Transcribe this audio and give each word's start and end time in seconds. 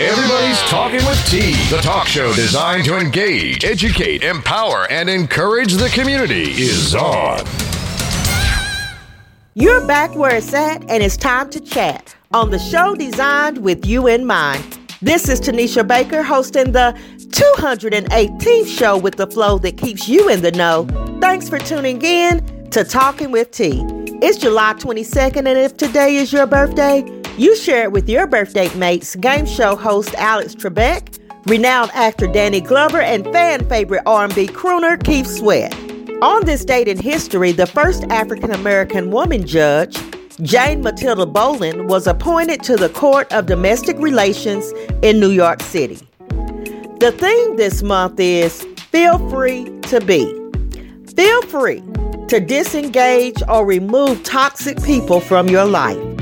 Everybody's 0.00 0.58
Talking 0.62 1.06
with 1.06 1.24
T, 1.26 1.52
the 1.70 1.80
talk 1.80 2.08
show 2.08 2.32
designed 2.32 2.84
to 2.86 2.98
engage, 2.98 3.64
educate, 3.64 4.24
empower, 4.24 4.90
and 4.90 5.08
encourage 5.08 5.74
the 5.74 5.88
community, 5.90 6.50
is 6.50 6.96
on. 6.96 7.46
You're 9.54 9.86
back 9.86 10.12
where 10.16 10.34
it's 10.34 10.52
at, 10.52 10.82
and 10.90 11.00
it's 11.00 11.16
time 11.16 11.48
to 11.50 11.60
chat 11.60 12.16
on 12.32 12.50
the 12.50 12.58
show 12.58 12.96
designed 12.96 13.58
with 13.58 13.86
you 13.86 14.08
in 14.08 14.24
mind. 14.24 14.80
This 15.00 15.28
is 15.28 15.40
Tanisha 15.40 15.86
Baker 15.86 16.24
hosting 16.24 16.72
the 16.72 16.98
218th 17.28 18.66
show 18.66 18.98
with 18.98 19.14
the 19.14 19.28
flow 19.28 19.58
that 19.58 19.76
keeps 19.76 20.08
you 20.08 20.28
in 20.28 20.42
the 20.42 20.50
know. 20.50 20.88
Thanks 21.20 21.48
for 21.48 21.60
tuning 21.60 22.02
in 22.02 22.44
to 22.70 22.82
Talking 22.82 23.30
with 23.30 23.52
T. 23.52 23.84
It's 24.20 24.38
July 24.38 24.74
22nd, 24.74 25.36
and 25.36 25.56
if 25.56 25.76
today 25.76 26.16
is 26.16 26.32
your 26.32 26.46
birthday, 26.48 27.04
you 27.36 27.56
share 27.56 27.84
it 27.84 27.92
with 27.92 28.08
your 28.08 28.26
birthday 28.26 28.72
mates, 28.76 29.16
game 29.16 29.46
show 29.46 29.74
host 29.76 30.14
Alex 30.14 30.54
Trebek, 30.54 31.18
renowned 31.46 31.90
actor 31.92 32.26
Danny 32.26 32.60
Glover, 32.60 33.00
and 33.00 33.24
fan 33.32 33.68
favorite 33.68 34.02
R&B 34.06 34.46
crooner 34.48 35.02
Keith 35.02 35.26
Sweat. 35.26 35.74
On 36.22 36.44
this 36.44 36.64
date 36.64 36.88
in 36.88 36.98
history, 36.98 37.52
the 37.52 37.66
first 37.66 38.04
African 38.04 38.52
American 38.52 39.10
woman 39.10 39.46
judge, 39.46 39.98
Jane 40.42 40.82
Matilda 40.82 41.26
Bolin, 41.26 41.88
was 41.88 42.06
appointed 42.06 42.62
to 42.62 42.76
the 42.76 42.88
Court 42.88 43.32
of 43.32 43.46
Domestic 43.46 43.98
Relations 43.98 44.72
in 45.02 45.18
New 45.18 45.30
York 45.30 45.60
City. 45.60 45.98
The 47.00 47.12
theme 47.18 47.56
this 47.56 47.82
month 47.82 48.18
is 48.20 48.62
Feel 48.90 49.18
Free 49.28 49.64
to 49.82 50.00
Be. 50.00 50.24
Feel 51.16 51.42
free 51.42 51.82
to 52.28 52.40
disengage 52.40 53.42
or 53.48 53.66
remove 53.66 54.22
toxic 54.22 54.82
people 54.82 55.20
from 55.20 55.48
your 55.48 55.64
life. 55.64 56.13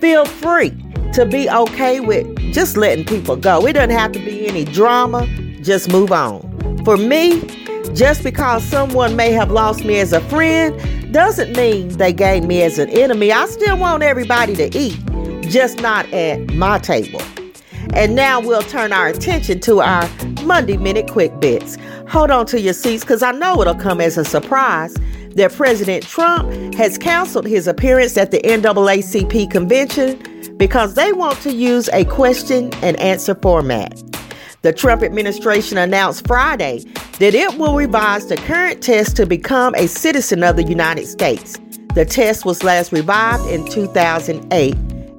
Feel 0.00 0.24
free 0.24 0.70
to 1.12 1.26
be 1.26 1.50
okay 1.50 2.00
with 2.00 2.26
just 2.54 2.78
letting 2.78 3.04
people 3.04 3.36
go. 3.36 3.66
It 3.66 3.74
doesn't 3.74 3.90
have 3.90 4.12
to 4.12 4.18
be 4.18 4.46
any 4.46 4.64
drama, 4.64 5.26
just 5.60 5.92
move 5.92 6.10
on. 6.10 6.40
For 6.86 6.96
me, 6.96 7.42
just 7.92 8.22
because 8.22 8.64
someone 8.64 9.14
may 9.14 9.30
have 9.32 9.50
lost 9.50 9.84
me 9.84 9.98
as 9.98 10.14
a 10.14 10.22
friend 10.22 11.12
doesn't 11.12 11.54
mean 11.54 11.88
they 11.98 12.14
gained 12.14 12.48
me 12.48 12.62
as 12.62 12.78
an 12.78 12.88
enemy. 12.88 13.30
I 13.30 13.44
still 13.46 13.76
want 13.76 14.02
everybody 14.02 14.54
to 14.56 14.74
eat, 14.74 14.98
just 15.42 15.80
not 15.80 16.10
at 16.14 16.54
my 16.54 16.78
table. 16.78 17.20
And 17.92 18.14
now 18.14 18.40
we'll 18.40 18.62
turn 18.62 18.92
our 18.92 19.08
attention 19.08 19.60
to 19.60 19.80
our 19.80 20.08
Monday 20.44 20.78
Minute 20.78 21.10
Quick 21.10 21.40
Bits. 21.40 21.76
Hold 22.08 22.30
on 22.30 22.46
to 22.46 22.60
your 22.60 22.72
seats 22.72 23.04
because 23.04 23.22
I 23.22 23.32
know 23.32 23.60
it'll 23.60 23.74
come 23.74 24.00
as 24.00 24.16
a 24.16 24.24
surprise 24.24 24.96
that 25.36 25.52
President 25.52 26.06
Trump 26.06 26.74
has 26.74 26.98
canceled 26.98 27.46
his 27.46 27.66
appearance 27.66 28.16
at 28.16 28.30
the 28.30 28.40
NAACP 28.40 29.50
convention 29.50 30.56
because 30.56 30.94
they 30.94 31.12
want 31.12 31.40
to 31.40 31.52
use 31.52 31.88
a 31.90 32.04
question 32.04 32.72
and 32.82 32.98
answer 32.98 33.34
format. 33.34 34.02
The 34.62 34.72
Trump 34.72 35.02
administration 35.02 35.78
announced 35.78 36.26
Friday 36.26 36.80
that 37.18 37.34
it 37.34 37.56
will 37.58 37.74
revise 37.74 38.26
the 38.26 38.36
current 38.36 38.82
test 38.82 39.16
to 39.16 39.26
become 39.26 39.74
a 39.74 39.86
citizen 39.86 40.42
of 40.42 40.56
the 40.56 40.64
United 40.64 41.06
States. 41.06 41.58
The 41.94 42.04
test 42.04 42.44
was 42.44 42.62
last 42.62 42.92
revived 42.92 43.46
in 43.48 43.64
2008. 43.66 44.74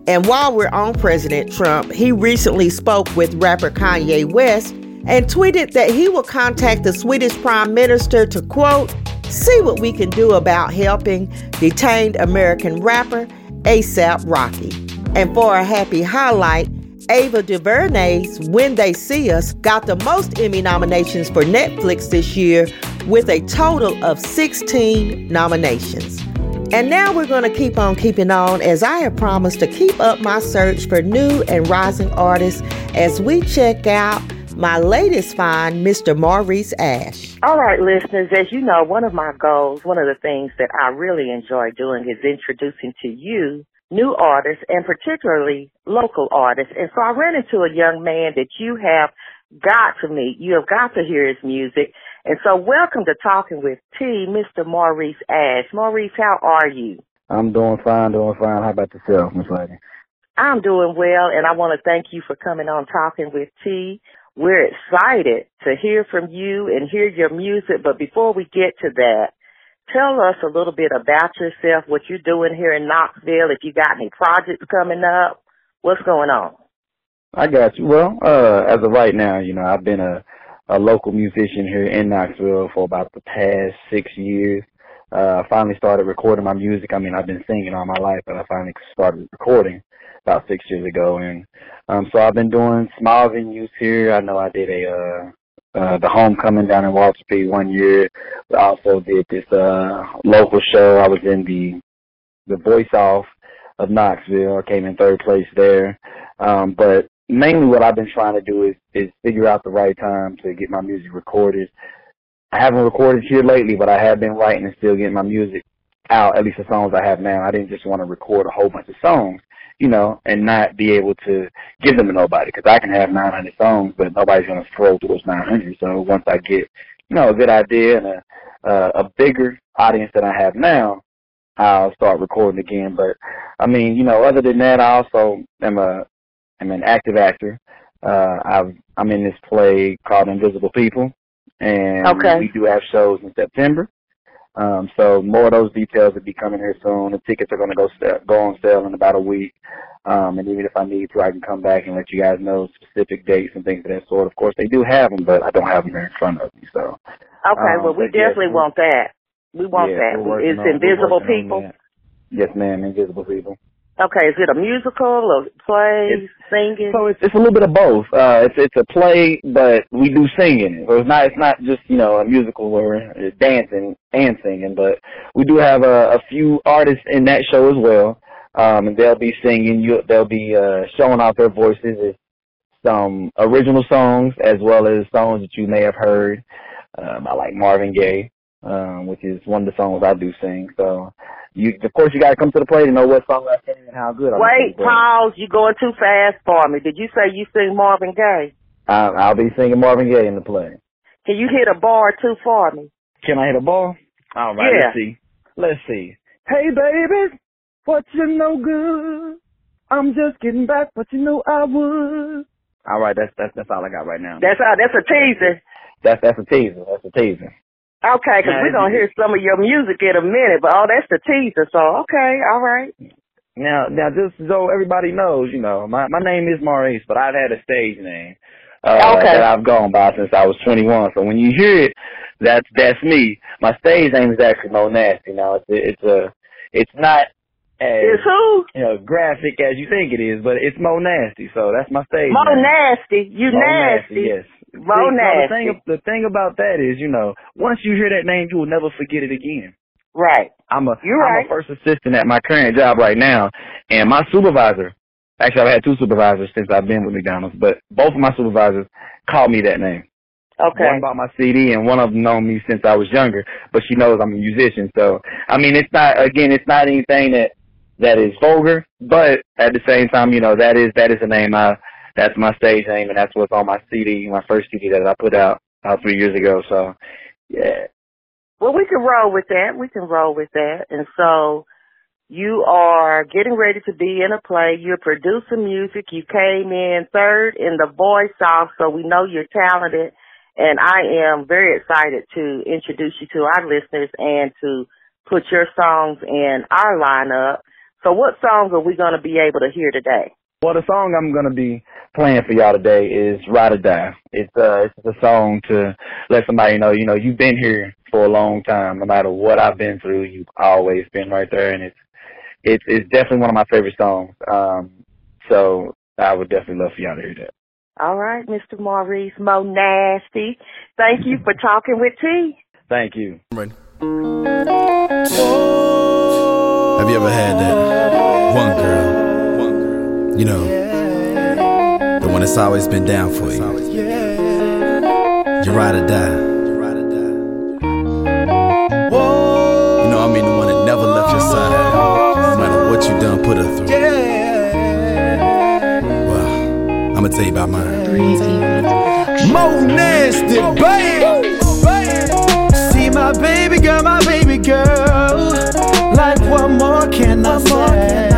And 0.08 0.26
while 0.26 0.56
we're 0.56 0.70
on 0.70 0.94
President 0.94 1.52
Trump, 1.52 1.92
he 1.92 2.12
recently 2.12 2.70
spoke 2.70 3.14
with 3.16 3.34
rapper 3.42 3.72
Kanye 3.72 4.32
West 4.32 4.74
and 5.06 5.26
tweeted 5.26 5.74
that 5.74 5.90
he 5.90 6.08
will 6.08 6.24
contact 6.24 6.84
the 6.84 6.94
Swedish 6.94 7.36
Prime 7.42 7.74
Minister 7.74 8.26
to 8.28 8.42
quote, 8.44 8.94
see 9.32 9.62
what 9.62 9.80
we 9.80 9.92
can 9.92 10.10
do 10.10 10.34
about 10.34 10.74
helping 10.74 11.32
detained 11.60 12.16
American 12.18 12.82
rapper 12.82 13.26
ASAP 13.64 14.24
Rocky. 14.26 14.72
And 15.20 15.34
for 15.34 15.56
a 15.56 15.64
happy 15.64 16.02
highlight, 16.02 16.70
Ava 17.10 17.44
DuVernay's 17.44 18.40
When 18.50 18.76
They 18.76 18.94
See 18.94 19.32
Us 19.32 19.54
got 19.54 19.86
the 19.86 19.98
most 19.98 20.40
Emmy 20.40 20.62
nominations 20.62 21.30
for 21.30 21.44
Netflix 21.44 22.10
this 22.10 22.38
year 22.38 22.68
with 23.08 23.30
a 23.30 23.42
total 23.42 24.02
of 24.04 24.20
16 24.20 25.28
nominations. 25.28 26.22
And 26.74 26.90
now 26.90 27.14
we're 27.14 27.28
going 27.28 27.44
to 27.44 27.50
keep 27.50 27.78
on 27.78 27.96
keeping 27.96 28.32
on 28.32 28.62
as 28.62 28.82
I 28.82 29.00
have 29.00 29.18
promised 29.18 29.60
to 29.60 29.68
keep 29.68 30.00
up 30.00 30.22
my 30.22 30.40
search 30.40 30.88
for 30.88 31.02
new 31.02 31.44
and 31.50 31.68
rising 31.68 32.10
artists 32.12 32.62
as 32.94 33.20
we 33.20 33.42
check 33.42 33.88
out 33.88 34.22
my 34.62 34.78
latest 34.78 35.36
find, 35.36 35.84
Mr. 35.84 36.16
Maurice 36.16 36.72
Ash. 36.78 37.36
All 37.42 37.58
right, 37.58 37.80
listeners, 37.82 38.30
as 38.32 38.46
you 38.52 38.62
know, 38.62 38.84
one 38.84 39.04
of 39.04 39.12
my 39.12 39.32
goals, 39.40 39.84
one 39.84 39.98
of 39.98 40.06
the 40.06 40.22
things 40.22 40.52
that 40.60 40.70
I 40.80 40.90
really 40.90 41.32
enjoy 41.32 41.72
doing 41.76 42.04
is 42.04 42.24
introducing 42.24 42.94
to 43.02 43.08
you 43.08 43.66
new 43.90 44.14
artists 44.14 44.64
and 44.70 44.86
particularly 44.86 45.72
local 45.88 46.28
artists. 46.32 46.74
And 46.78 46.92
so 46.94 47.02
I 47.02 47.10
ran 47.10 47.34
into 47.34 47.66
a 47.66 47.74
young 47.74 48.04
man 48.04 48.34
that 48.36 48.50
you 48.60 48.78
have 48.78 49.10
got 49.60 49.96
to 50.02 50.14
meet. 50.14 50.38
You 50.40 50.54
have 50.54 50.70
got 50.70 50.94
to 50.94 51.04
hear 51.04 51.28
his 51.28 51.44
music. 51.44 51.92
And 52.24 52.38
so 52.44 52.56
welcome 52.56 53.04
to 53.06 53.16
Talking 53.24 53.64
with 53.64 53.80
T, 53.98 54.28
Mr. 54.30 54.64
Maurice 54.64 55.16
Ash. 55.28 55.66
Maurice, 55.74 56.12
how 56.16 56.38
are 56.40 56.70
you? 56.70 57.00
I'm 57.32 57.52
doing 57.52 57.80
fine, 57.84 58.12
doing 58.12 58.36
fine. 58.40 58.62
How 58.62 58.70
about 58.70 58.94
yourself, 58.94 59.34
Miss 59.34 59.48
Lady? 59.50 59.74
I'm 60.38 60.62
doing 60.62 60.94
well, 60.96 61.30
and 61.34 61.46
I 61.46 61.52
want 61.54 61.78
to 61.78 61.84
thank 61.84 62.08
you 62.12 62.22
for 62.26 62.36
coming 62.36 62.70
on 62.70 62.86
Talking 62.86 63.32
with 63.34 63.50
T. 63.64 64.02
We're 64.36 64.68
excited 64.68 65.48
to 65.66 65.76
hear 65.82 66.06
from 66.10 66.32
you 66.32 66.68
and 66.68 66.90
hear 66.90 67.08
your 67.08 67.30
music, 67.30 67.84
but 67.84 68.00
before 68.00 68.34
we 68.34 68.46
get 68.46 68.78
to 68.82 68.90
that, 68.96 69.34
tell 69.92 70.22
us 70.22 70.36
a 70.42 70.58
little 70.58 70.74
bit 70.74 70.92
about 70.96 71.32
yourself, 71.38 71.84
what 71.88 72.04
you're 72.08 72.20
doing 72.20 72.56
here 72.56 72.74
in 72.74 72.88
Knoxville, 72.88 73.52
if 73.52 73.60
you 73.64 73.74
got 73.74 73.96
any 73.96 74.10
projects 74.10 74.66
coming 74.70 75.04
up, 75.04 75.44
what's 75.82 76.02
going 76.04 76.30
on? 76.30 76.56
I 77.34 77.48
got 77.48 77.78
you. 77.78 77.86
Well, 77.86 78.18
uh, 78.22 78.64
as 78.68 78.84
of 78.84 78.92
right 78.92 79.14
now, 79.14 79.40
you 79.40 79.54
know, 79.54 79.64
I've 79.64 79.84
been 79.84 80.00
a, 80.00 80.24
a 80.70 80.80
local 80.80 81.12
musician 81.12 81.68
here 81.68 81.88
in 81.88 82.10
Knoxville 82.10 82.70
for 82.74 82.86
about 82.86 83.12
the 83.14 83.22
past 83.22 83.76
six 83.92 84.10
years. 84.16 84.64
Uh, 85.12 85.44
I 85.44 85.48
finally 85.50 85.76
started 85.76 86.06
recording 86.06 86.46
my 86.46 86.54
music. 86.54 86.94
I 86.94 87.00
mean, 87.00 87.14
I've 87.14 87.28
been 87.28 87.44
singing 87.46 87.74
all 87.74 87.86
my 87.86 88.00
life, 88.00 88.22
but 88.26 88.38
I 88.38 88.46
finally 88.48 88.74
started 88.94 89.28
recording 89.32 89.82
about 90.26 90.48
six 90.48 90.64
years 90.70 90.86
ago. 90.86 91.18
And 91.18 91.46
um, 91.90 92.10
so 92.12 92.20
I've 92.20 92.34
been 92.34 92.50
doing 92.50 92.88
small 92.98 93.30
venues 93.30 93.70
here. 93.78 94.14
I 94.14 94.22
know 94.22 94.38
I 94.38 94.50
did 94.50 94.70
a 94.70 94.90
uh, 94.90 95.32
uh, 95.74 95.98
the 95.98 96.10
homecoming 96.10 96.68
down 96.68 96.86
in 96.86 96.94
Walter 96.94 97.20
P 97.30 97.48
one 97.48 97.70
year. 97.70 98.10
I 98.54 98.58
also 98.58 99.00
did 99.02 99.26
this 99.30 99.46
uh, 99.52 100.04
local 100.24 100.60
show. 100.74 100.98
I 100.98 101.08
was 101.08 101.20
in 101.24 101.44
the 101.44 101.82
the 102.48 102.62
voice 102.62 102.94
off 102.94 103.26
of 103.80 103.90
Knoxville. 103.90 104.58
I 104.58 104.70
came 104.70 104.86
in 104.86 104.96
third 104.96 105.20
place 105.26 105.48
there. 105.56 106.00
Um, 106.40 106.74
but 106.74 107.08
mainly 107.30 107.66
what 107.66 107.84
I've 107.84 107.96
been 107.96 108.12
trying 108.14 108.36
to 108.36 108.42
do 108.42 108.64
is 108.64 108.76
is 108.94 109.10
figure 109.24 109.48
out 109.48 109.64
the 109.64 109.70
right 109.70 109.98
time 109.98 110.38
to 110.44 110.54
get 110.54 110.70
my 110.70 110.82
music 110.82 111.14
recorded. 111.14 111.70
I 112.52 112.60
haven't 112.60 112.84
recorded 112.84 113.24
here 113.24 113.44
lately, 113.44 113.76
but 113.76 113.90
I 113.90 114.02
have 114.04 114.20
been 114.20 114.34
writing 114.34 114.66
and 114.66 114.76
still 114.78 114.96
getting 114.96 115.14
my 115.14 115.22
music 115.22 115.64
out, 116.10 116.38
at 116.38 116.44
least 116.44 116.58
the 116.58 116.66
songs 116.70 116.94
I 116.94 117.06
have 117.06 117.20
now. 117.22 117.44
I 117.44 117.52
didn't 117.52 117.70
just 117.70 117.86
want 117.86 118.02
to 118.02 118.06
record 118.06 118.46
a 118.46 118.52
whole 118.52 118.70
bunch 118.70 118.90
of 118.90 118.96
songs 119.02 119.42
you 119.82 119.88
know, 119.88 120.22
and 120.28 120.46
not 120.46 120.78
be 120.78 120.92
able 120.92 121.16
to 121.16 121.50
give 121.82 121.98
them 121.98 122.06
to 122.06 122.14
nobody 122.14 122.52
because 122.54 122.70
I 122.70 122.78
can 122.78 122.92
have 122.92 123.10
900 123.10 123.52
songs, 123.60 123.96
but 123.98 124.16
nobody's 124.16 124.46
going 124.48 124.64
to 124.64 124.70
scroll 124.72 125.00
through 125.00 125.10
those 125.10 125.26
900. 125.26 125.76
So 125.80 126.02
once 126.02 126.24
I 126.28 126.38
get, 126.38 126.70
you 127.10 127.16
know, 127.16 127.30
a 127.30 127.34
good 127.34 127.50
idea 127.50 127.98
and 127.98 128.06
a 128.06 128.24
uh, 128.64 128.92
a 128.94 129.10
bigger 129.18 129.60
audience 129.78 130.12
than 130.14 130.24
I 130.24 130.40
have 130.40 130.54
now, 130.54 131.02
I'll 131.58 131.92
start 131.96 132.20
recording 132.20 132.60
again. 132.60 132.96
But 132.96 133.18
I 133.60 133.66
mean, 133.66 133.96
you 133.96 134.04
know, 134.04 134.24
other 134.24 134.44
than 134.44 134.60
that, 134.60 134.80
I 134.80 134.92
also 134.98 135.44
am 135.64 135.80
a 135.80 136.06
am 136.60 136.70
an 136.70 136.84
active 136.84 137.18
actor. 137.18 137.60
Uh, 138.04 138.38
I've 138.46 138.76
I'm 138.98 139.12
in 139.12 139.24
this 139.24 139.34
play 139.50 139.98
called 140.08 140.28
Invisible 140.28 140.70
People, 140.76 141.12
and 141.62 142.08
okay. 142.08 142.40
we 142.40 142.50
do 142.50 142.66
have 142.66 142.82
shows 142.92 143.20
in 143.24 143.32
September. 143.36 143.88
Um, 144.56 144.90
so 144.98 145.22
more 145.22 145.46
of 145.46 145.52
those 145.52 145.72
details 145.74 146.14
will 146.14 146.22
be 146.22 146.34
coming 146.34 146.60
here 146.60 146.76
soon. 146.84 147.14
The 147.14 147.22
tickets 147.26 147.52
are 147.54 147.58
going 147.58 147.70
to 147.70 147.76
go 147.76 147.88
go 148.28 148.40
on 148.42 148.58
sale 148.62 148.86
in 148.86 148.94
about 148.94 149.16
a 149.16 149.20
week. 149.20 149.54
Um, 150.04 150.40
and 150.40 150.48
even 150.48 150.66
if 150.66 150.76
I 150.76 150.84
need 150.84 151.10
to, 151.14 151.22
I 151.22 151.30
can 151.30 151.42
come 151.42 151.62
back 151.62 151.86
and 151.86 151.96
let 151.96 152.10
you 152.10 152.20
guys 152.20 152.38
know 152.40 152.68
specific 152.76 153.26
dates 153.28 153.54
and 153.54 153.64
things 153.64 153.86
of 153.86 153.92
that 153.92 154.08
sort. 154.10 154.26
Of 154.26 154.36
course, 154.36 154.56
they 154.58 154.66
do 154.66 154.84
have 154.84 155.12
them, 155.12 155.24
but 155.24 155.44
I 155.44 155.52
don't 155.52 155.68
have 155.68 155.84
them 155.84 155.94
here 155.94 156.10
in 156.10 156.18
front 156.18 156.42
of 156.42 156.54
me. 156.56 156.68
So. 156.74 156.98
Okay, 157.46 157.74
um, 157.78 157.84
well, 157.84 157.94
we 157.94 158.08
definitely 158.08 158.50
yes, 158.50 158.58
want 158.58 158.76
that. 158.76 159.14
We 159.54 159.68
want 159.68 159.92
yeah, 159.92 160.18
that. 160.18 160.42
It's 160.42 160.60
on, 160.60 160.68
Invisible 160.68 161.22
People. 161.22 161.72
Yes, 162.32 162.50
ma'am. 162.56 162.84
Invisible 162.84 163.26
People. 163.26 163.58
Okay, 164.02 164.34
is 164.34 164.36
it 164.42 164.50
a 164.50 164.58
musical 164.58 165.30
or 165.30 165.46
play, 165.68 166.10
it's, 166.18 166.34
singing? 166.52 166.92
So 166.94 167.08
it's, 167.08 167.20
it's 167.22 167.34
a 167.34 167.38
little 167.38 167.54
bit 167.54 167.64
of 167.64 167.74
both. 167.74 168.06
Uh, 168.14 168.46
it's 168.46 168.56
it's 168.58 168.76
a 168.76 168.86
play, 168.94 169.42
but 169.44 169.86
we 169.92 170.10
do 170.10 170.28
singing. 170.38 170.86
So 170.88 170.98
it's 170.98 171.08
not 171.08 171.26
it's 171.26 171.38
not 171.38 171.62
just 171.64 171.82
you 171.88 171.98
know 171.98 172.18
a 172.18 172.26
musical 172.26 172.66
or 172.74 172.96
it's 172.96 173.38
dancing 173.40 173.96
and 174.14 174.38
singing, 174.44 174.76
but 174.76 175.00
we 175.34 175.44
do 175.46 175.58
have 175.58 175.84
a, 175.84 176.16
a 176.16 176.20
few 176.30 176.60
artists 176.66 177.04
in 177.08 177.26
that 177.26 177.44
show 177.52 177.70
as 177.70 177.78
well, 177.78 178.20
um, 178.56 178.88
and 178.88 178.98
they'll 178.98 179.16
be 179.16 179.34
singing. 179.44 179.80
You 179.80 180.02
they'll 180.08 180.26
be 180.26 180.56
uh, 180.56 180.84
showing 180.98 181.20
off 181.22 181.38
their 181.38 181.50
voices. 181.50 181.98
It's 181.98 182.18
some 182.86 183.32
original 183.38 183.86
songs 183.90 184.34
as 184.44 184.58
well 184.60 184.88
as 184.88 185.06
songs 185.14 185.42
that 185.42 185.56
you 185.56 185.68
may 185.68 185.82
have 185.82 185.96
heard. 185.96 186.44
Um, 186.98 187.28
I 187.28 187.34
like 187.34 187.54
Marvin 187.54 187.94
Gaye, 187.94 188.32
um, 188.64 189.08
which 189.08 189.24
is 189.24 189.40
one 189.46 189.68
of 189.68 189.74
the 189.74 189.78
songs 189.82 190.04
I 190.04 190.14
do 190.14 190.34
sing. 190.42 190.68
So 190.78 191.14
you 191.54 191.74
of 191.84 191.94
course 191.94 192.12
you 192.14 192.20
got 192.20 192.32
to 192.32 192.36
come 192.36 192.52
to 192.52 192.60
the 192.60 192.66
play 192.66 192.86
to 192.86 192.92
know 192.92 193.08
what 193.08 193.26
song 193.28 193.48
I 193.50 193.58
sing 193.66 193.84
and 193.88 193.96
how 193.96 194.14
good. 194.14 194.34
I'm 194.34 194.40
Wait, 194.40 194.78
pause. 194.78 195.34
You're 195.36 195.50
going 195.50 195.76
too 195.80 195.92
fast 196.00 196.38
for 196.46 196.68
me. 196.70 196.80
Did 196.80 196.98
you 196.98 197.08
say 197.14 197.34
you 197.34 197.46
sing 197.54 197.76
Marvin 197.76 198.14
Gaye? 198.16 198.54
I, 198.88 199.08
I'll 199.08 199.36
be 199.36 199.50
singing 199.58 199.80
Marvin 199.80 200.10
Gaye 200.10 200.28
in 200.28 200.36
the 200.36 200.42
play. 200.42 200.72
Can 201.26 201.38
you 201.38 201.48
hit 201.52 201.68
a 201.68 201.80
bar 201.80 202.12
too 202.22 202.36
far 202.44 202.72
for 202.72 202.78
me? 202.78 202.90
Can 203.24 203.38
I 203.38 203.48
hit 203.48 203.56
a 203.56 203.62
ball? 203.62 203.96
All 204.36 204.56
right, 204.56 204.72
Yeah. 204.74 204.86
let's 204.88 204.96
see. 204.96 205.18
Let's 205.58 205.80
see. 205.88 206.18
Hey 206.48 206.70
baby, 206.74 207.38
what 207.86 208.06
you 208.14 208.26
no 208.38 208.58
good? 208.58 209.38
I'm 209.90 210.14
just 210.14 210.40
getting 210.42 210.66
back, 210.66 210.90
but 210.96 211.08
you 211.12 211.20
know 211.20 211.44
I 211.46 211.66
would. 211.66 212.46
All 212.90 213.00
right, 213.00 213.16
that's 213.16 213.32
that's 213.38 213.54
that's 213.56 213.70
all 213.70 213.86
I 213.86 213.90
got 213.90 214.08
right 214.08 214.22
now. 214.22 214.40
That's 214.42 214.58
how. 214.60 214.74
That's 214.78 214.94
a 214.96 215.04
teaser. 215.04 215.62
That's 216.04 216.22
that's 216.22 216.40
a 216.40 216.46
teaser. 216.46 216.84
That's 216.90 217.06
a 217.06 217.12
teaser. 217.12 217.54
Okay, 218.04 218.42
'cause 218.42 218.46
Nah, 218.54 218.62
we're 218.62 218.72
gonna 218.72 218.90
hear 218.90 219.12
some 219.16 219.34
of 219.34 219.42
your 219.42 219.58
music 219.58 220.02
in 220.02 220.16
a 220.16 220.22
minute. 220.22 220.62
But 220.62 220.74
oh, 220.76 220.86
that's 220.88 221.08
the 221.10 221.20
teaser. 221.20 221.68
So 221.72 221.80
okay, 222.04 222.42
all 222.52 222.62
right. 222.62 222.94
Now, 223.56 223.88
now, 223.90 224.10
just 224.10 224.38
so 224.48 224.70
everybody 224.70 225.12
knows, 225.12 225.52
you 225.52 225.62
know, 225.62 225.88
my 225.88 226.08
my 226.10 226.20
name 226.20 226.48
is 226.48 226.62
Maurice, 226.64 227.04
but 227.08 227.18
I've 227.18 227.36
had 227.36 227.52
a 227.52 227.62
stage 227.64 228.00
name 228.00 228.36
uh, 228.84 229.14
Okay. 229.18 229.34
that 229.34 229.44
I've 229.44 229.64
gone 229.64 229.92
by 229.92 230.16
since 230.16 230.30
I 230.34 230.48
was 230.48 230.56
21. 230.64 231.12
So 231.16 231.22
when 231.24 231.38
you 231.38 231.52
hear 231.56 231.84
it, 231.84 231.94
that's 232.40 232.68
that's 232.76 233.02
me. 233.04 233.40
My 233.62 233.78
stage 233.78 234.14
name 234.14 234.32
is 234.32 234.40
actually 234.40 234.72
Mo 234.72 234.90
Nasty. 234.90 235.34
Now 235.34 235.56
it's 235.56 235.66
it's 235.68 236.04
a 236.04 236.34
it's 236.74 236.92
not 236.96 237.28
as 237.80 238.04
It's 238.04 238.24
who? 238.24 238.66
you 238.74 238.82
know 238.82 238.98
graphic 238.98 239.60
as 239.60 239.78
you 239.78 239.88
think 239.90 240.14
it 240.14 240.22
is, 240.24 240.42
but 240.44 240.58
it's 240.58 240.78
Mo 240.80 240.98
Nasty. 240.98 241.52
So 241.54 241.72
that's 241.78 241.92
my 241.92 242.04
stage 242.06 242.32
Mo 242.32 242.44
name. 242.56 242.64
Nasty. 242.64 243.30
You 243.32 243.52
Mo 243.52 243.60
nasty. 243.60 244.22
Yes. 244.32 244.46
Mo 244.74 244.94
See, 244.96 245.16
Nasty. 245.16 245.48
The 245.48 245.48
thing, 245.50 245.82
the 245.88 245.98
thing 246.06 246.26
about 246.28 246.58
that 246.58 246.80
is, 246.80 247.00
you 247.00 247.08
know, 247.08 247.34
once 247.56 247.80
you 247.84 247.94
hear 247.94 248.10
that 248.10 248.26
name, 248.26 248.48
you 248.52 248.58
will 248.58 248.66
never 248.66 248.90
forget 248.98 249.24
it 249.24 249.32
again. 249.32 249.74
Right. 250.14 250.52
I'm 250.70 250.88
a 250.88 250.96
You're 251.04 251.24
I'm 251.24 251.34
right. 251.36 251.46
a 251.46 251.50
first 251.50 251.70
assistant 251.70 252.16
at 252.16 252.28
my 252.28 252.40
current 252.40 252.78
job 252.78 252.98
right 252.98 253.18
now, 253.18 253.50
and 253.90 254.10
my 254.10 254.24
supervisor. 254.32 254.94
Actually, 255.40 255.62
I've 255.64 255.74
had 255.76 255.84
two 255.84 255.96
supervisors 256.00 256.50
since 256.56 256.68
I've 256.70 256.88
been 256.88 257.06
with 257.06 257.16
McDonald's, 257.16 257.56
but 257.60 257.80
both 257.90 258.14
of 258.14 258.20
my 258.20 258.36
supervisors 258.38 258.86
call 259.30 259.50
me 259.50 259.62
that 259.62 259.80
name. 259.80 260.04
Okay. 260.60 260.86
One 260.86 261.02
bought 261.02 261.16
my 261.16 261.28
CD, 261.38 261.74
and 261.74 261.86
one 261.86 262.00
of 262.00 262.12
them 262.12 262.22
known 262.22 262.48
me 262.48 262.62
since 262.70 262.82
I 262.86 262.96
was 262.96 263.08
younger, 263.12 263.44
but 263.74 263.82
she 263.88 263.96
knows 263.96 264.20
I'm 264.22 264.34
a 264.34 264.38
musician. 264.38 264.92
So, 264.98 265.20
I 265.48 265.58
mean, 265.58 265.76
it's 265.76 265.92
not 265.92 266.22
again, 266.22 266.52
it's 266.52 266.68
not 266.68 266.88
anything 266.88 267.32
that 267.32 267.52
that 268.00 268.18
is 268.20 268.34
vulgar, 268.42 268.86
but 269.00 269.42
at 269.58 269.74
the 269.74 269.80
same 269.88 270.08
time, 270.10 270.34
you 270.34 270.40
know, 270.42 270.56
that 270.56 270.78
is 270.78 270.92
that 270.96 271.12
is 271.12 271.18
a 271.22 271.28
name 271.28 271.56
I 271.56 271.78
that's 272.16 272.38
my 272.38 272.54
stage 272.56 272.86
name, 272.88 273.10
and 273.10 273.18
that's 273.18 273.36
what's 273.36 273.52
on 273.52 273.66
my 273.66 273.80
CD, 273.90 274.28
my 274.30 274.44
first 274.48 274.70
CD 274.72 274.90
that 274.90 275.06
I 275.06 275.14
put 275.20 275.34
out 275.34 275.62
about 275.84 276.02
three 276.02 276.18
years 276.18 276.36
ago. 276.36 276.62
So, 276.70 276.94
yeah. 277.50 277.88
Well, 278.60 278.74
we 278.74 278.86
can 278.86 279.00
roll 279.02 279.34
with 279.34 279.46
that. 279.50 279.78
We 279.78 279.90
can 279.90 280.04
roll 280.04 280.36
with 280.36 280.50
that. 280.54 280.86
And 280.90 281.08
so 281.18 281.66
you 282.30 282.64
are 282.68 283.26
getting 283.26 283.56
ready 283.56 283.82
to 283.88 283.94
be 283.94 284.22
in 284.24 284.32
a 284.32 284.40
play. 284.48 284.78
You're 284.80 285.02
producing 285.02 285.66
music. 285.66 286.06
You 286.12 286.24
came 286.24 286.72
in 286.72 287.08
third 287.12 287.58
in 287.58 287.78
the 287.78 287.92
voice 287.92 288.36
off, 288.40 288.70
so 288.78 288.90
we 288.90 289.04
know 289.04 289.26
you're 289.26 289.50
talented. 289.52 290.14
And 290.56 290.80
I 290.80 291.34
am 291.34 291.48
very 291.48 291.78
excited 291.78 292.24
to 292.36 292.64
introduce 292.66 293.14
you 293.20 293.28
to 293.34 293.40
our 293.40 293.68
listeners 293.68 294.10
and 294.18 294.52
to 294.62 294.86
put 295.28 295.44
your 295.52 295.66
songs 295.76 296.20
in 296.22 296.64
our 296.70 297.00
lineup. 297.00 297.60
So 298.04 298.14
what 298.14 298.36
songs 298.42 298.72
are 298.74 298.80
we 298.80 298.96
going 298.96 299.14
to 299.14 299.22
be 299.22 299.38
able 299.40 299.62
to 299.62 299.72
hear 299.74 299.92
today? 299.92 300.34
Well, 300.64 300.76
the 300.76 300.84
song 300.86 301.16
I'm 301.18 301.34
gonna 301.34 301.50
be 301.50 301.84
playing 302.14 302.44
for 302.46 302.54
y'all 302.54 302.74
today 302.74 303.08
is 303.08 303.42
"Ride 303.50 303.72
or 303.72 303.78
Die." 303.80 304.14
It's 304.32 304.56
uh, 304.56 304.84
it's 304.86 304.94
a 305.08 305.20
song 305.20 305.60
to 305.68 305.98
let 306.30 306.46
somebody 306.46 306.78
know, 306.78 306.92
you 306.92 307.04
know, 307.04 307.16
you've 307.16 307.40
been 307.40 307.58
here 307.58 307.96
for 308.12 308.26
a 308.26 308.30
long 308.30 308.62
time. 308.62 309.00
No 309.00 309.06
matter 309.06 309.32
what 309.32 309.58
I've 309.58 309.80
been 309.80 310.00
through, 310.00 310.26
you've 310.26 310.46
always 310.58 311.08
been 311.14 311.32
right 311.32 311.48
there, 311.50 311.74
and 311.74 311.82
it's 311.82 311.96
it's 312.64 312.84
it's 312.86 313.10
definitely 313.10 313.40
one 313.40 313.50
of 313.50 313.56
my 313.56 313.66
favorite 313.72 313.96
songs. 314.00 314.36
Um, 314.52 314.92
so 315.50 315.96
I 316.20 316.32
would 316.36 316.50
definitely 316.50 316.84
love 316.84 316.92
for 316.96 317.02
y'all 317.02 317.16
to 317.16 317.24
hear 317.24 317.34
that. 317.40 317.56
All 318.00 318.18
right, 318.18 318.46
Mr. 318.46 318.80
Maurice 318.80 319.34
Mo 319.40 319.64
Nasty. 319.64 320.60
Thank 320.96 321.26
you 321.26 321.40
for 321.44 321.56
talking 321.56 322.00
with 322.00 322.14
T. 322.22 322.56
Thank 322.88 323.16
you. 323.16 323.40
Ready? 323.52 323.72
Have 327.00 327.10
you 327.10 327.16
ever 327.16 327.32
had 327.32 327.58
that 327.58 328.54
one 328.56 328.78
girl? 328.78 329.31
You 330.38 330.46
know, 330.46 330.64
the 332.20 332.28
one 332.28 332.40
that's 332.42 332.58
always 332.58 332.88
been 332.88 333.06
down 333.06 333.32
for 333.34 333.52
you. 333.52 333.62
You 335.64 335.72
ride 335.72 335.96
or 335.96 336.08
die. 336.08 336.32
You 340.02 340.08
know, 340.10 340.20
I 340.20 340.28
mean 340.34 340.46
the 340.46 340.52
one 340.52 340.68
that 340.68 340.86
never 340.86 341.04
left 341.04 341.32
your 341.32 341.42
side, 341.42 341.72
no 342.36 342.58
matter 342.58 342.90
what 342.90 343.04
you 343.04 343.20
done 343.20 343.44
put 343.44 343.58
her 343.58 343.76
through. 343.76 343.88
Well, 346.28 347.18
I'ma 347.18 347.28
tell 347.28 347.44
you 347.44 347.52
about 347.52 347.70
mine. 347.70 348.08
Mo 349.52 349.82
nasty, 349.86 350.62
baby. 350.82 351.60
See 352.94 353.10
my 353.10 353.32
baby 353.34 353.80
girl, 353.80 354.02
my 354.02 354.24
baby 354.26 354.58
girl. 354.58 355.52
Like 356.16 356.40
what 356.50 356.70
more 356.70 357.08
can 357.10 357.46
I 357.46 357.58
say? 357.60 358.31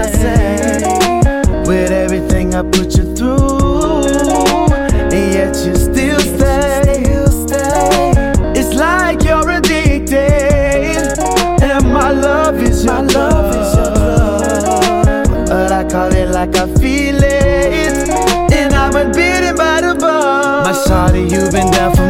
Like 16.98 17.24
I 17.24 17.69
feel 17.69 18.54
and 18.54 18.74
I've 18.74 18.94
been 18.94 19.12
bitten 19.12 19.56
by 19.56 19.81
the 19.81 19.95
bug. 19.95 20.66
My 20.66 20.74
shawty, 20.86 21.30
you've 21.31 21.51
been 21.51 21.72
down 21.72 21.95
for 21.95 22.03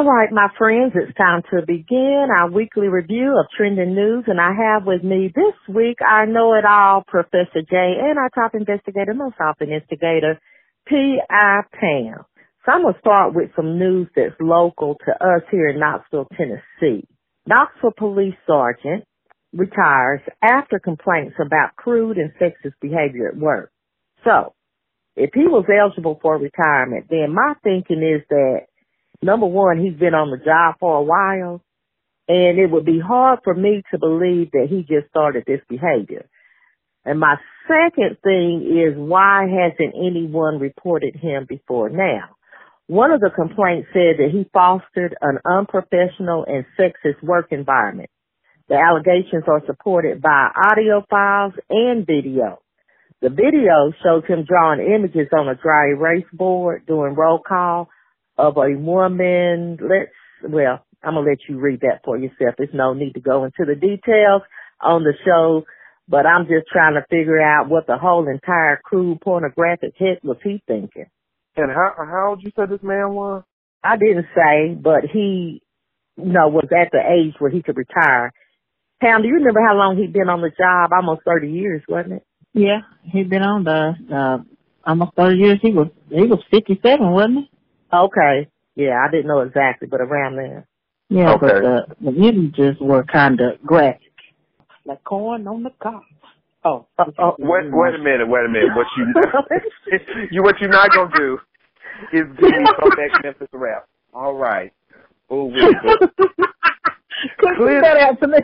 All 0.00 0.06
right, 0.06 0.32
my 0.32 0.48
friends, 0.56 0.94
it's 0.94 1.14
time 1.14 1.42
to 1.50 1.60
begin 1.66 2.28
our 2.40 2.50
weekly 2.50 2.88
review 2.88 3.36
of 3.38 3.44
trending 3.54 3.94
news, 3.94 4.24
and 4.28 4.40
I 4.40 4.48
have 4.56 4.86
with 4.86 5.04
me 5.04 5.30
this 5.34 5.52
week 5.68 5.98
our 6.00 6.24
know-it-all 6.24 7.04
Professor 7.06 7.60
J 7.68 7.76
and 8.00 8.18
our 8.18 8.30
top 8.30 8.54
investigator, 8.54 9.12
most 9.12 9.34
often 9.38 9.70
instigator, 9.70 10.40
P.I. 10.88 11.60
Pam. 11.78 12.24
So 12.64 12.72
I'm 12.72 12.80
going 12.80 12.94
to 12.94 13.00
start 13.00 13.34
with 13.34 13.50
some 13.54 13.78
news 13.78 14.08
that's 14.16 14.32
local 14.40 14.96
to 15.04 15.12
us 15.12 15.42
here 15.50 15.68
in 15.68 15.78
Knoxville, 15.78 16.28
Tennessee. 16.34 17.06
Knoxville 17.46 17.92
Police 17.94 18.36
Sergeant 18.46 19.04
retires 19.52 20.22
after 20.42 20.78
complaints 20.78 21.36
about 21.44 21.76
crude 21.76 22.16
and 22.16 22.32
sexist 22.40 22.72
behavior 22.80 23.28
at 23.28 23.36
work. 23.36 23.70
So, 24.24 24.54
if 25.14 25.28
he 25.34 25.44
was 25.44 25.66
eligible 25.68 26.18
for 26.22 26.38
retirement, 26.38 27.08
then 27.10 27.34
my 27.34 27.52
thinking 27.62 28.00
is 28.02 28.26
that 28.30 28.60
number 29.22 29.46
one, 29.46 29.78
he's 29.78 29.98
been 29.98 30.14
on 30.14 30.30
the 30.30 30.44
job 30.44 30.76
for 30.80 30.96
a 30.96 31.02
while, 31.02 31.62
and 32.28 32.58
it 32.58 32.70
would 32.70 32.84
be 32.84 33.00
hard 33.00 33.40
for 33.44 33.54
me 33.54 33.82
to 33.90 33.98
believe 33.98 34.50
that 34.52 34.68
he 34.68 34.82
just 34.82 35.08
started 35.10 35.44
this 35.46 35.60
behavior. 35.68 36.26
And 37.04 37.18
my 37.18 37.36
second 37.66 38.18
thing 38.22 38.62
is 38.66 38.96
why 38.96 39.46
hasn't 39.48 39.94
anyone 39.94 40.58
reported 40.58 41.16
him 41.16 41.46
before 41.48 41.88
now? 41.88 42.36
One 42.86 43.12
of 43.12 43.20
the 43.20 43.30
complaints 43.30 43.88
said 43.92 44.18
that 44.18 44.30
he 44.32 44.50
fostered 44.52 45.16
an 45.20 45.38
unprofessional 45.46 46.44
and 46.46 46.64
sexist 46.78 47.22
work 47.22 47.52
environment. 47.52 48.10
The 48.68 48.74
allegations 48.74 49.44
are 49.46 49.62
supported 49.66 50.20
by 50.20 50.50
audio 50.70 51.04
files 51.08 51.54
and 51.70 52.06
video. 52.06 52.58
The 53.22 53.30
video 53.30 53.92
shows 54.02 54.24
him 54.26 54.44
drawing 54.44 54.80
images 54.80 55.28
on 55.36 55.48
a 55.48 55.54
dry 55.54 55.90
erase 55.90 56.26
board 56.32 56.86
doing 56.86 57.14
roll 57.14 57.40
call 57.46 57.88
of 58.40 58.56
a 58.56 58.76
woman. 58.78 59.78
Let's, 59.80 60.12
well, 60.42 60.84
I'm 61.02 61.14
going 61.14 61.24
to 61.24 61.30
let 61.30 61.38
you 61.48 61.58
read 61.58 61.80
that 61.80 62.00
for 62.04 62.16
yourself. 62.18 62.56
There's 62.58 62.70
no 62.74 62.94
need 62.94 63.14
to 63.14 63.20
go 63.20 63.44
into 63.44 63.64
the 63.66 63.74
details 63.74 64.42
on 64.80 65.04
the 65.04 65.14
show, 65.24 65.64
but 66.08 66.26
I'm 66.26 66.44
just 66.46 66.68
trying 66.72 66.94
to 66.94 67.04
figure 67.10 67.40
out 67.40 67.68
what 67.68 67.86
the 67.86 67.98
whole 67.98 68.28
entire 68.28 68.80
crude 68.84 69.20
pornographic 69.20 69.94
hit 69.96 70.24
was 70.24 70.38
he 70.42 70.62
thinking. 70.66 71.06
And 71.56 71.70
how 71.70 71.92
how 71.98 72.28
old 72.30 72.42
you 72.42 72.52
said 72.56 72.70
this 72.70 72.82
man 72.82 73.12
was? 73.12 73.42
I 73.84 73.96
didn't 73.96 74.26
say, 74.34 74.74
but 74.74 75.04
he, 75.12 75.62
you 76.16 76.32
know, 76.32 76.48
was 76.48 76.68
at 76.70 76.90
the 76.92 77.00
age 77.00 77.34
where 77.38 77.50
he 77.50 77.62
could 77.62 77.76
retire. 77.76 78.32
Pam, 79.00 79.22
do 79.22 79.28
you 79.28 79.34
remember 79.34 79.60
how 79.66 79.74
long 79.76 79.96
he'd 79.96 80.12
been 80.12 80.28
on 80.28 80.42
the 80.42 80.50
job? 80.50 80.90
Almost 80.94 81.22
30 81.26 81.50
years, 81.50 81.82
wasn't 81.88 82.14
it? 82.14 82.22
Yeah, 82.52 82.80
he'd 83.04 83.30
been 83.30 83.42
on 83.42 83.64
the 83.64 83.94
uh 84.14 84.38
almost 84.84 85.12
thirty 85.16 85.38
years. 85.38 85.58
He 85.62 85.72
was 85.72 85.88
he 86.08 86.22
was 86.22 86.42
fifty 86.50 86.78
seven, 86.84 87.10
wasn't 87.10 87.38
he? 87.38 87.50
Okay. 87.92 88.48
Yeah, 88.76 89.02
I 89.06 89.10
didn't 89.10 89.26
know 89.26 89.40
exactly, 89.40 89.88
but 89.88 90.00
around 90.00 90.36
there. 90.36 90.66
Yeah, 91.08 91.32
Okay. 91.34 91.46
but 91.46 91.60
the 91.62 92.10
the 92.12 92.16
images 92.28 92.76
were 92.80 93.02
kind 93.04 93.40
of 93.40 93.60
graphic, 93.66 94.12
like 94.84 95.02
corn 95.04 95.46
on 95.48 95.62
the 95.64 95.70
cob. 95.82 96.02
Oh, 96.64 96.86
Uh, 96.98 97.06
oh, 97.18 97.34
Wait 97.38 97.64
wait 97.72 97.94
a 97.94 97.98
minute, 97.98 98.28
wait 98.28 98.44
a 98.44 98.48
minute. 98.48 98.70
What 98.76 98.86
you 98.96 99.12
you 100.30 100.42
what 100.42 100.60
you're 100.60 100.70
not 100.70 100.92
gonna 100.92 101.10
do 101.16 101.38
is 102.12 102.22
give 102.38 102.50
me 102.52 102.64
some 102.80 102.90
back 102.90 103.22
Memphis 103.24 103.48
rap. 103.52 103.86
All 104.14 104.34
right. 104.34 104.72
Oh 105.30 105.46
wait, 105.46 105.74
but 105.82 107.56
Clear- 107.56 107.80
that 107.82 107.96
out 107.96 108.20
to 108.20 108.28
me. 108.28 108.38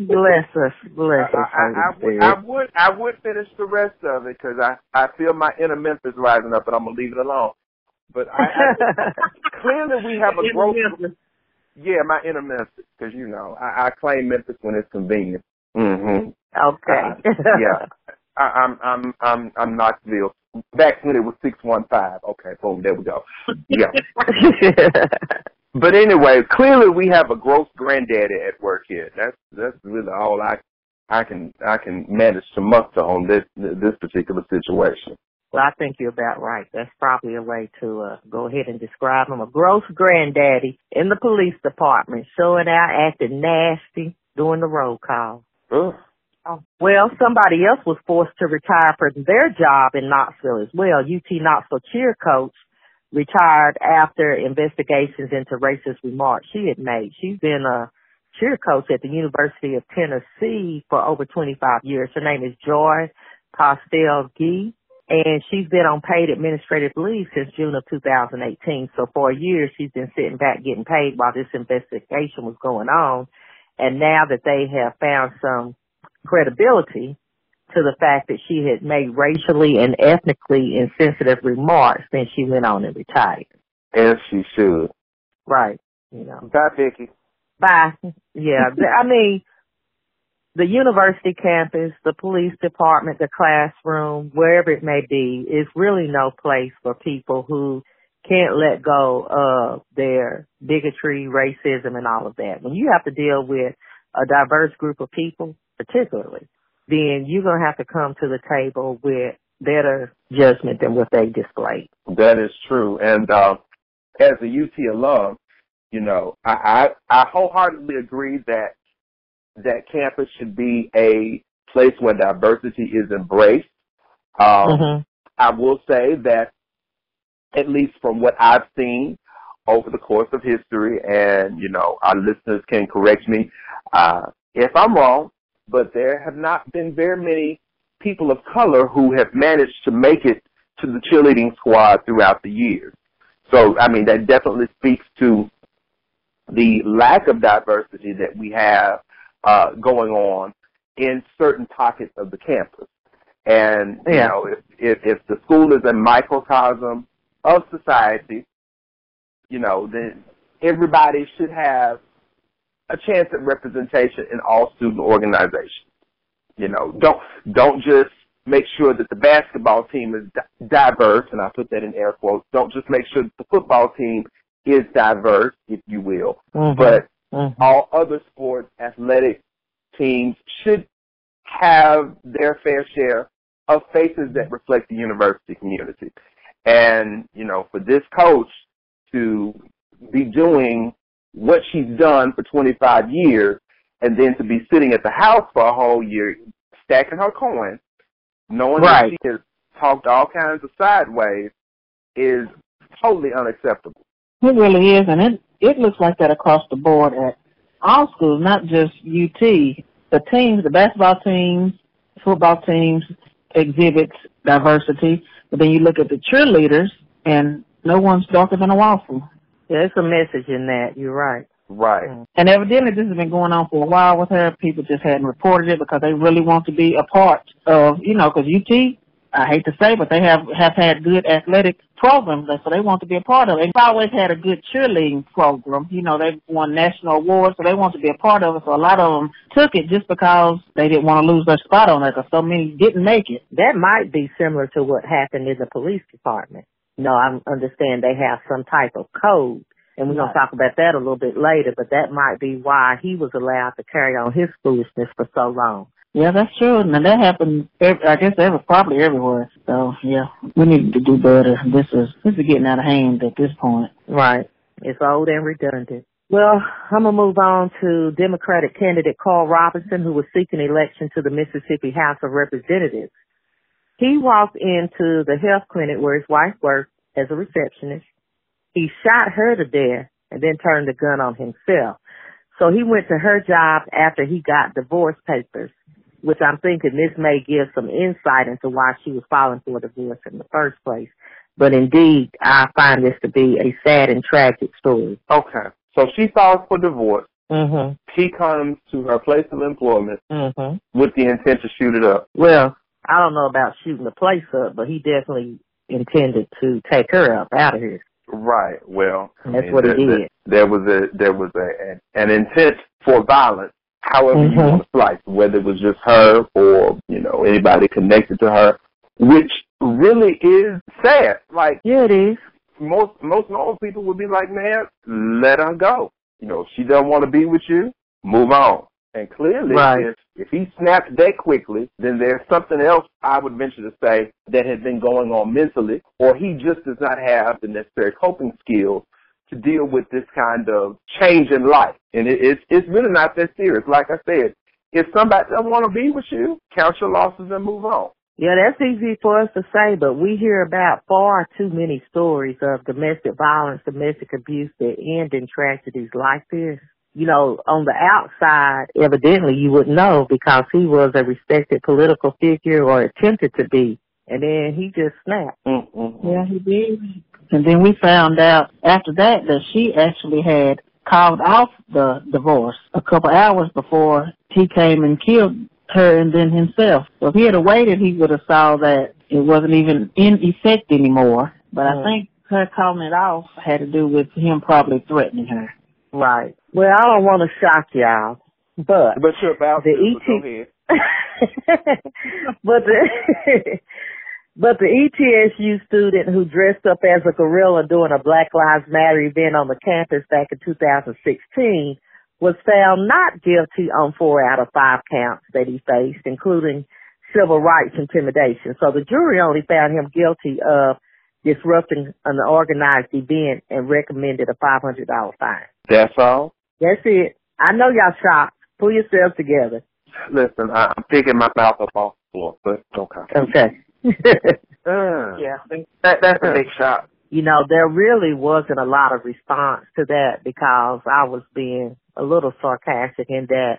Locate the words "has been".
223.06-223.30, 334.66-334.98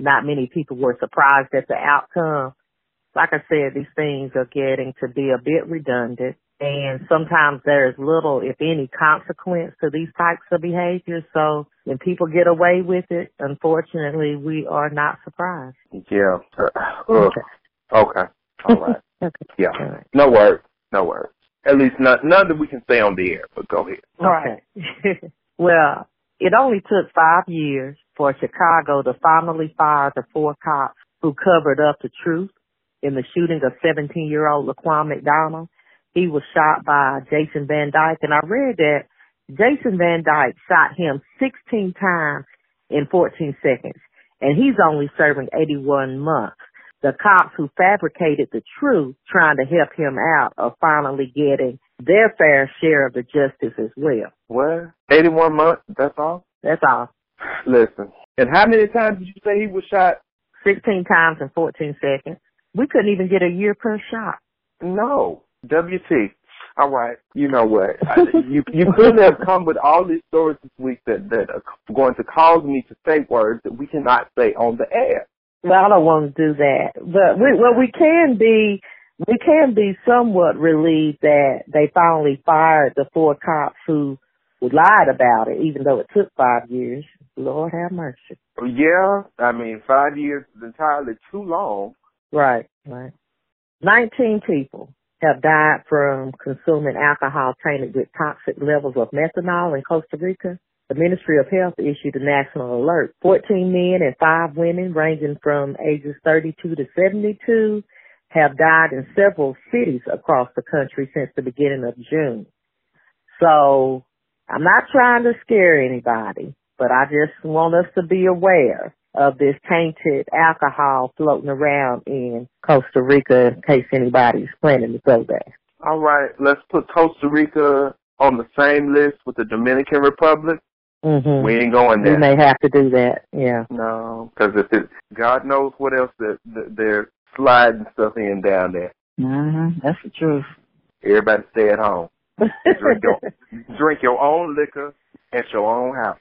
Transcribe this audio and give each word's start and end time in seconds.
not 0.00 0.24
many 0.24 0.50
people 0.52 0.76
were 0.76 0.96
surprised 1.00 1.54
at 1.54 1.68
the 1.68 1.74
outcome. 1.74 2.54
Like 3.14 3.30
I 3.32 3.42
said, 3.48 3.74
these 3.74 3.92
things 3.94 4.32
are 4.34 4.46
getting 4.46 4.94
to 5.00 5.08
be 5.08 5.30
a 5.30 5.38
bit 5.42 5.68
redundant 5.68 6.36
and 6.60 7.00
sometimes 7.08 7.60
there's 7.64 7.94
little, 7.98 8.40
if 8.42 8.56
any, 8.60 8.88
consequence 8.88 9.74
to 9.82 9.90
these 9.90 10.08
types 10.16 10.42
of 10.52 10.62
behaviors. 10.62 11.24
So 11.34 11.66
when 11.84 11.98
people 11.98 12.26
get 12.26 12.46
away 12.46 12.80
with 12.82 13.06
it, 13.10 13.32
unfortunately, 13.38 14.36
we 14.36 14.66
are 14.66 14.88
not 14.88 15.18
surprised. 15.24 15.76
Yeah. 16.10 16.38
Uh, 16.56 16.68
ugh. 17.08 17.32
okay. 17.92 18.22
All 18.66 18.76
right. 18.76 18.96
Okay. 19.24 19.46
Yeah. 19.58 19.68
All 19.78 19.86
right. 19.86 20.06
No 20.14 20.30
words. 20.30 20.62
No 20.92 21.04
words. 21.04 21.32
At 21.66 21.78
least 21.78 21.96
not 21.98 22.24
none 22.24 22.48
that 22.48 22.58
we 22.58 22.66
can 22.66 22.82
say 22.88 23.00
on 23.00 23.16
the 23.16 23.32
air. 23.32 23.44
But 23.54 23.68
go 23.68 23.86
ahead. 23.86 24.00
Okay. 24.20 25.32
well, 25.58 26.08
it 26.40 26.52
only 26.58 26.80
took 26.80 27.12
five 27.14 27.44
years 27.48 27.96
for 28.16 28.34
Chicago 28.38 29.02
to 29.02 29.14
finally 29.22 29.74
fire 29.76 30.12
the 30.14 30.24
four 30.32 30.54
cops 30.62 30.94
who 31.22 31.34
covered 31.34 31.80
up 31.80 31.96
the 32.02 32.10
truth 32.22 32.50
in 33.02 33.14
the 33.14 33.24
shooting 33.34 33.60
of 33.64 33.72
17 33.84 34.28
year 34.28 34.48
old 34.48 34.68
Laquan 34.68 35.08
McDonald. 35.08 35.68
He 36.12 36.26
was 36.26 36.42
shot 36.54 36.84
by 36.84 37.20
Jason 37.30 37.66
Van 37.66 37.90
Dyke 37.90 38.18
and 38.22 38.32
I 38.32 38.40
read 38.46 38.76
that 38.76 39.06
Jason 39.50 39.98
Van 39.98 40.22
Dyke 40.22 40.56
shot 40.68 40.96
him 40.96 41.20
16 41.40 41.94
times 41.98 42.44
in 42.90 43.06
14 43.10 43.56
seconds 43.62 44.00
and 44.40 44.56
he's 44.56 44.76
only 44.82 45.10
serving 45.16 45.48
81 45.54 46.18
months. 46.18 46.56
The 47.04 47.12
cops 47.22 47.52
who 47.54 47.68
fabricated 47.76 48.48
the 48.50 48.62
truth 48.80 49.14
trying 49.28 49.58
to 49.58 49.64
help 49.64 49.90
him 49.94 50.16
out 50.16 50.54
are 50.56 50.74
finally 50.80 51.26
getting 51.26 51.78
their 52.02 52.34
fair 52.38 52.72
share 52.80 53.06
of 53.06 53.12
the 53.12 53.22
justice 53.22 53.78
as 53.78 53.90
well. 53.94 54.32
What? 54.46 54.92
81 55.10 55.54
months? 55.54 55.82
That's 55.94 56.14
all? 56.16 56.46
That's 56.62 56.80
all. 56.88 57.10
Listen. 57.66 58.10
And 58.38 58.48
how 58.50 58.64
many 58.66 58.86
times 58.86 59.18
did 59.18 59.28
you 59.28 59.34
say 59.44 59.60
he 59.60 59.66
was 59.66 59.84
shot? 59.90 60.22
16 60.66 61.04
times 61.04 61.36
in 61.42 61.50
14 61.54 61.94
seconds. 62.00 62.38
We 62.74 62.86
couldn't 62.86 63.12
even 63.12 63.28
get 63.28 63.42
a 63.42 63.50
year 63.50 63.74
per 63.74 64.00
shot. 64.10 64.36
No. 64.80 65.42
WT. 65.66 66.32
All 66.78 66.88
right. 66.88 67.18
You 67.34 67.48
know 67.48 67.66
what? 67.66 67.96
I, 68.08 68.22
you 68.48 68.62
you 68.72 68.90
couldn't 68.96 69.18
have 69.18 69.40
come 69.44 69.66
with 69.66 69.76
all 69.76 70.06
these 70.06 70.22
stories 70.28 70.56
this 70.62 70.72
week 70.78 71.00
that 71.04 71.28
that 71.28 71.50
are 71.50 71.62
going 71.94 72.14
to 72.14 72.24
cause 72.24 72.64
me 72.64 72.82
to 72.88 72.96
say 73.06 73.26
words 73.28 73.60
that 73.64 73.76
we 73.76 73.86
cannot 73.86 74.28
say 74.38 74.54
on 74.54 74.78
the 74.78 74.86
air. 74.90 75.28
Well, 75.64 75.82
I 75.82 75.88
don't 75.88 76.04
want 76.04 76.36
to 76.36 76.48
do 76.48 76.54
that, 76.58 76.92
but 76.96 77.38
we 77.40 77.58
well 77.58 77.74
we 77.78 77.90
can 77.90 78.36
be 78.38 78.82
we 79.26 79.38
can 79.38 79.74
be 79.74 79.96
somewhat 80.06 80.56
relieved 80.58 81.18
that 81.22 81.60
they 81.72 81.90
finally 81.94 82.42
fired 82.44 82.92
the 82.96 83.06
four 83.14 83.34
cops 83.34 83.76
who 83.86 84.18
lied 84.60 85.08
about 85.08 85.48
it, 85.48 85.62
even 85.62 85.84
though 85.84 86.00
it 86.00 86.06
took 86.14 86.28
five 86.36 86.70
years. 86.70 87.04
Lord 87.36 87.72
have 87.72 87.92
mercy. 87.92 88.38
Yeah, 88.62 89.22
I 89.38 89.52
mean 89.52 89.82
five 89.86 90.18
years 90.18 90.44
is 90.54 90.62
entirely 90.62 91.14
too 91.30 91.42
long. 91.42 91.94
Right, 92.30 92.66
right. 92.86 93.12
Nineteen 93.80 94.42
people 94.46 94.92
have 95.22 95.40
died 95.40 95.84
from 95.88 96.32
consuming 96.42 96.96
alcohol 96.96 97.54
tainted 97.66 97.94
with 97.94 98.08
toxic 98.18 98.62
levels 98.62 98.96
of 98.96 99.08
methanol 99.12 99.74
in 99.76 99.82
Costa 99.82 100.18
Rica. 100.18 100.58
The 100.90 100.94
Ministry 100.96 101.38
of 101.38 101.46
Health 101.48 101.74
issued 101.78 102.14
a 102.14 102.24
national 102.24 102.82
alert. 102.82 103.14
14 103.22 103.72
men 103.72 104.00
and 104.02 104.14
5 104.20 104.56
women 104.56 104.92
ranging 104.92 105.36
from 105.42 105.76
ages 105.80 106.14
32 106.24 106.74
to 106.74 106.84
72 106.94 107.82
have 108.28 108.58
died 108.58 108.92
in 108.92 109.06
several 109.16 109.56
cities 109.72 110.02
across 110.12 110.48
the 110.56 110.62
country 110.62 111.10
since 111.14 111.30
the 111.36 111.42
beginning 111.42 111.84
of 111.84 111.94
June. 112.10 112.46
So 113.40 114.04
I'm 114.48 114.62
not 114.62 114.84
trying 114.92 115.22
to 115.24 115.32
scare 115.40 115.82
anybody, 115.82 116.54
but 116.76 116.90
I 116.90 117.04
just 117.04 117.44
want 117.44 117.74
us 117.74 117.86
to 117.94 118.02
be 118.02 118.26
aware 118.26 118.94
of 119.14 119.38
this 119.38 119.54
tainted 119.68 120.28
alcohol 120.34 121.12
floating 121.16 121.48
around 121.48 122.02
in 122.06 122.46
Costa 122.66 123.00
Rica 123.00 123.54
in 123.54 123.62
case 123.62 123.86
anybody's 123.92 124.48
planning 124.60 124.92
to 124.92 125.00
go 125.06 125.24
there. 125.26 125.54
All 125.80 125.98
right, 125.98 126.30
let's 126.40 126.60
put 126.70 126.92
Costa 126.92 127.28
Rica 127.28 127.94
on 128.18 128.36
the 128.36 128.46
same 128.58 128.92
list 128.92 129.18
with 129.24 129.36
the 129.36 129.44
Dominican 129.44 130.00
Republic. 130.00 130.58
Mm-hmm. 131.04 131.44
We 131.44 131.58
ain't 131.58 131.72
going 131.72 132.02
there. 132.02 132.14
We 132.14 132.18
may 132.18 132.34
have 132.36 132.58
to 132.60 132.68
do 132.68 132.90
that. 132.90 133.26
Yeah. 133.32 133.64
No, 133.70 134.32
because 134.34 134.54
if 134.56 134.72
it, 134.72 134.88
God 135.12 135.44
knows 135.44 135.72
what 135.76 135.92
else 135.96 136.10
that, 136.18 136.38
that 136.54 136.74
they're 136.76 137.10
sliding 137.36 137.84
stuff 137.92 138.16
in 138.16 138.40
down 138.40 138.72
there. 138.72 138.94
Mm-hmm. 139.20 139.80
That's 139.82 139.98
the 140.02 140.10
truth. 140.10 140.44
Everybody 141.04 141.42
stay 141.52 141.68
at 141.68 141.78
home. 141.78 142.08
drink 142.38 143.02
your 143.02 143.20
drink 143.78 144.00
your 144.02 144.20
own 144.20 144.56
liquor 144.56 144.94
at 145.32 145.44
your 145.52 145.70
own 145.70 145.94
house. 145.94 146.18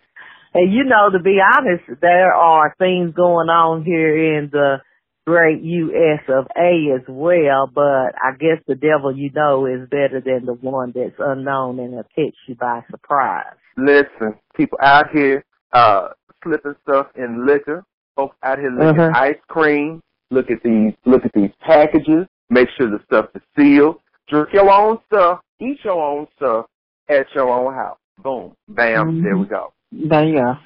And 0.54 0.72
you 0.72 0.84
know, 0.84 1.10
to 1.12 1.24
be 1.24 1.40
honest, 1.42 1.84
there 2.02 2.34
are 2.34 2.76
things 2.78 3.16
going 3.16 3.50
on 3.50 3.84
here 3.84 4.38
in 4.38 4.50
the 4.52 4.78
great 5.26 5.62
U.S. 5.62 6.22
of 6.30 6.46
A 6.58 6.94
as 6.96 7.02
well, 7.08 7.70
but 7.74 7.82
I 8.22 8.32
guess 8.40 8.62
the 8.68 8.76
devil 8.76 9.16
you 9.16 9.32
know 9.34 9.66
is 9.66 9.88
better 9.90 10.22
than 10.24 10.46
the 10.46 10.54
one 10.54 10.92
that's 10.96 11.16
unknown 11.20 11.80
and 11.80 11.94
will 11.94 12.04
catch 12.16 12.36
you 12.48 12.56
by 12.56 12.82
surprise. 12.92 13.56
Listen, 13.78 14.36
people 14.56 14.78
out 14.82 15.10
here 15.12 15.44
uh 15.72 16.10
slipping 16.44 16.76
stuff 16.84 17.08
in 17.16 17.46
liquor. 17.46 17.84
Folks 18.16 18.36
out 18.44 18.60
here 18.60 18.70
licking 18.72 19.00
Uh-huh. 19.00 19.12
ice 19.16 19.40
cream. 19.48 20.02
Look 20.30 20.52
at 20.52 20.62
these 20.64 20.94
look 21.06 21.26
at 21.26 21.32
these 21.34 21.52
packages. 21.62 22.28
Make 22.50 22.70
sure 22.78 22.90
the 22.90 23.00
stuff 23.06 23.28
is 23.36 23.42
sealed. 23.58 24.00
Drink 24.30 24.50
your 24.54 24.70
own 24.70 25.00
stuff. 25.08 25.40
Eat 25.60 25.80
your 25.84 26.02
own 26.02 26.28
stuff 26.36 26.66
at 27.10 27.26
your 27.34 27.50
own 27.50 27.74
house. 27.74 27.98
Boom. 28.20 28.54
Bam. 28.70 29.22
Mhm. 29.22 29.24
There 29.24 29.38
we 29.38 29.46
go. 29.46 29.74
There 29.92 30.24
you 30.26 30.34
go. 30.40 30.58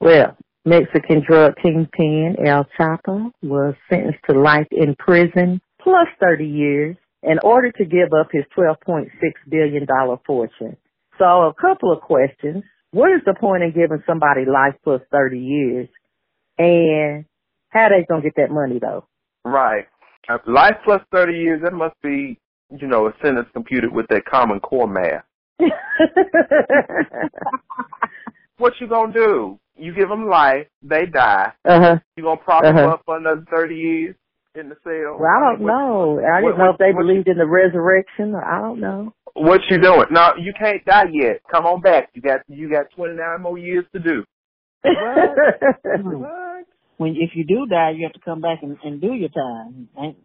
Well, 0.00 0.36
Mexican 0.68 1.22
drug 1.26 1.54
kingpin 1.62 2.36
El 2.44 2.66
Chapo 2.78 3.30
was 3.42 3.74
sentenced 3.88 4.20
to 4.28 4.38
life 4.38 4.66
in 4.70 4.94
prison 4.98 5.60
plus 5.80 6.08
30 6.20 6.46
years 6.46 6.96
in 7.22 7.38
order 7.42 7.72
to 7.72 7.84
give 7.84 8.12
up 8.18 8.28
his 8.30 8.44
$12.6 8.56 9.08
billion 9.48 9.86
fortune. 10.26 10.76
So 11.18 11.24
a 11.24 11.54
couple 11.60 11.92
of 11.92 12.00
questions. 12.00 12.62
What 12.90 13.10
is 13.10 13.20
the 13.26 13.34
point 13.38 13.62
in 13.62 13.72
giving 13.72 14.02
somebody 14.06 14.44
life 14.46 14.74
plus 14.84 15.00
30 15.10 15.38
years? 15.38 15.88
And 16.58 17.24
how 17.70 17.88
they 17.88 18.04
going 18.08 18.22
to 18.22 18.28
get 18.28 18.36
that 18.36 18.50
money 18.50 18.78
though? 18.80 19.06
Right. 19.44 19.86
Life 20.46 20.76
plus 20.84 21.00
30 21.12 21.32
years, 21.32 21.62
that 21.62 21.72
must 21.72 21.94
be, 22.02 22.38
you 22.70 22.86
know, 22.86 23.06
a 23.06 23.12
sentence 23.22 23.48
computed 23.52 23.92
with 23.92 24.06
that 24.08 24.26
common 24.26 24.60
core 24.60 24.86
math. 24.86 25.24
What 28.58 28.72
you 28.80 28.88
gonna 28.88 29.12
do? 29.12 29.58
You 29.88 29.94
give 29.94 30.10
them 30.10 30.28
life, 30.28 30.66
they 30.82 31.06
die. 31.06 31.50
uh-huh. 31.64 31.96
You 32.16 32.22
gonna 32.24 32.36
prop 32.44 32.62
them 32.62 32.76
Uh-huh. 32.76 32.88
up 32.90 33.02
for 33.06 33.16
another 33.16 33.42
30 33.50 33.74
years 33.74 34.16
in 34.54 34.68
the 34.68 34.76
cell? 34.84 35.16
Well, 35.18 35.30
I 35.34 35.40
don't 35.40 35.60
What- 35.62 35.68
know. 35.72 36.20
I 36.20 36.42
what- 36.42 36.50
didn't 36.50 36.58
know 36.58 36.70
if 36.72 36.76
they 36.78 36.92
what- 36.92 37.06
believed 37.06 37.26
in 37.26 37.38
the 37.38 37.46
resurrection. 37.46 38.34
I 38.34 38.60
don't 38.60 38.80
know. 38.80 39.14
What 39.32 39.62
you 39.70 39.78
doing? 39.78 40.04
No, 40.10 40.34
you 40.36 40.52
can't 40.58 40.84
die 40.84 41.08
yet. 41.10 41.40
Come 41.50 41.64
on 41.64 41.80
back. 41.80 42.10
You 42.12 42.20
got 42.20 42.42
you 42.48 42.68
got 42.68 42.90
29 42.90 43.40
more 43.40 43.56
years 43.56 43.86
to 43.94 43.98
do. 43.98 44.24
What? 44.82 44.94
When 46.98 47.16
if 47.16 47.30
you 47.34 47.44
do 47.44 47.64
die, 47.66 47.90
you 47.96 48.02
have 48.02 48.12
to 48.12 48.20
come 48.20 48.40
back 48.42 48.62
and, 48.62 48.76
and 48.84 49.00
do 49.00 49.14
your 49.14 49.30
time. 49.30 49.88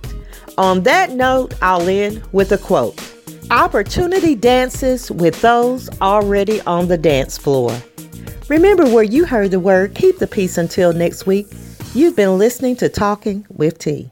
On 0.57 0.83
that 0.83 1.11
note, 1.11 1.55
I'll 1.61 1.89
end 1.89 2.25
with 2.31 2.53
a 2.53 2.57
quote. 2.57 3.03
Opportunity 3.51 4.33
dances 4.33 5.11
with 5.11 5.41
those 5.41 5.89
already 5.99 6.61
on 6.61 6.87
the 6.87 6.97
dance 6.97 7.37
floor. 7.37 7.77
Remember 8.47 8.89
where 8.89 9.03
you 9.03 9.25
heard 9.25 9.51
the 9.51 9.59
word. 9.59 9.93
Keep 9.93 10.19
the 10.19 10.27
peace 10.27 10.57
until 10.57 10.93
next 10.93 11.25
week. 11.25 11.47
You've 11.93 12.15
been 12.15 12.37
listening 12.37 12.77
to 12.77 12.87
Talking 12.87 13.45
with 13.49 13.77
T. 13.77 14.09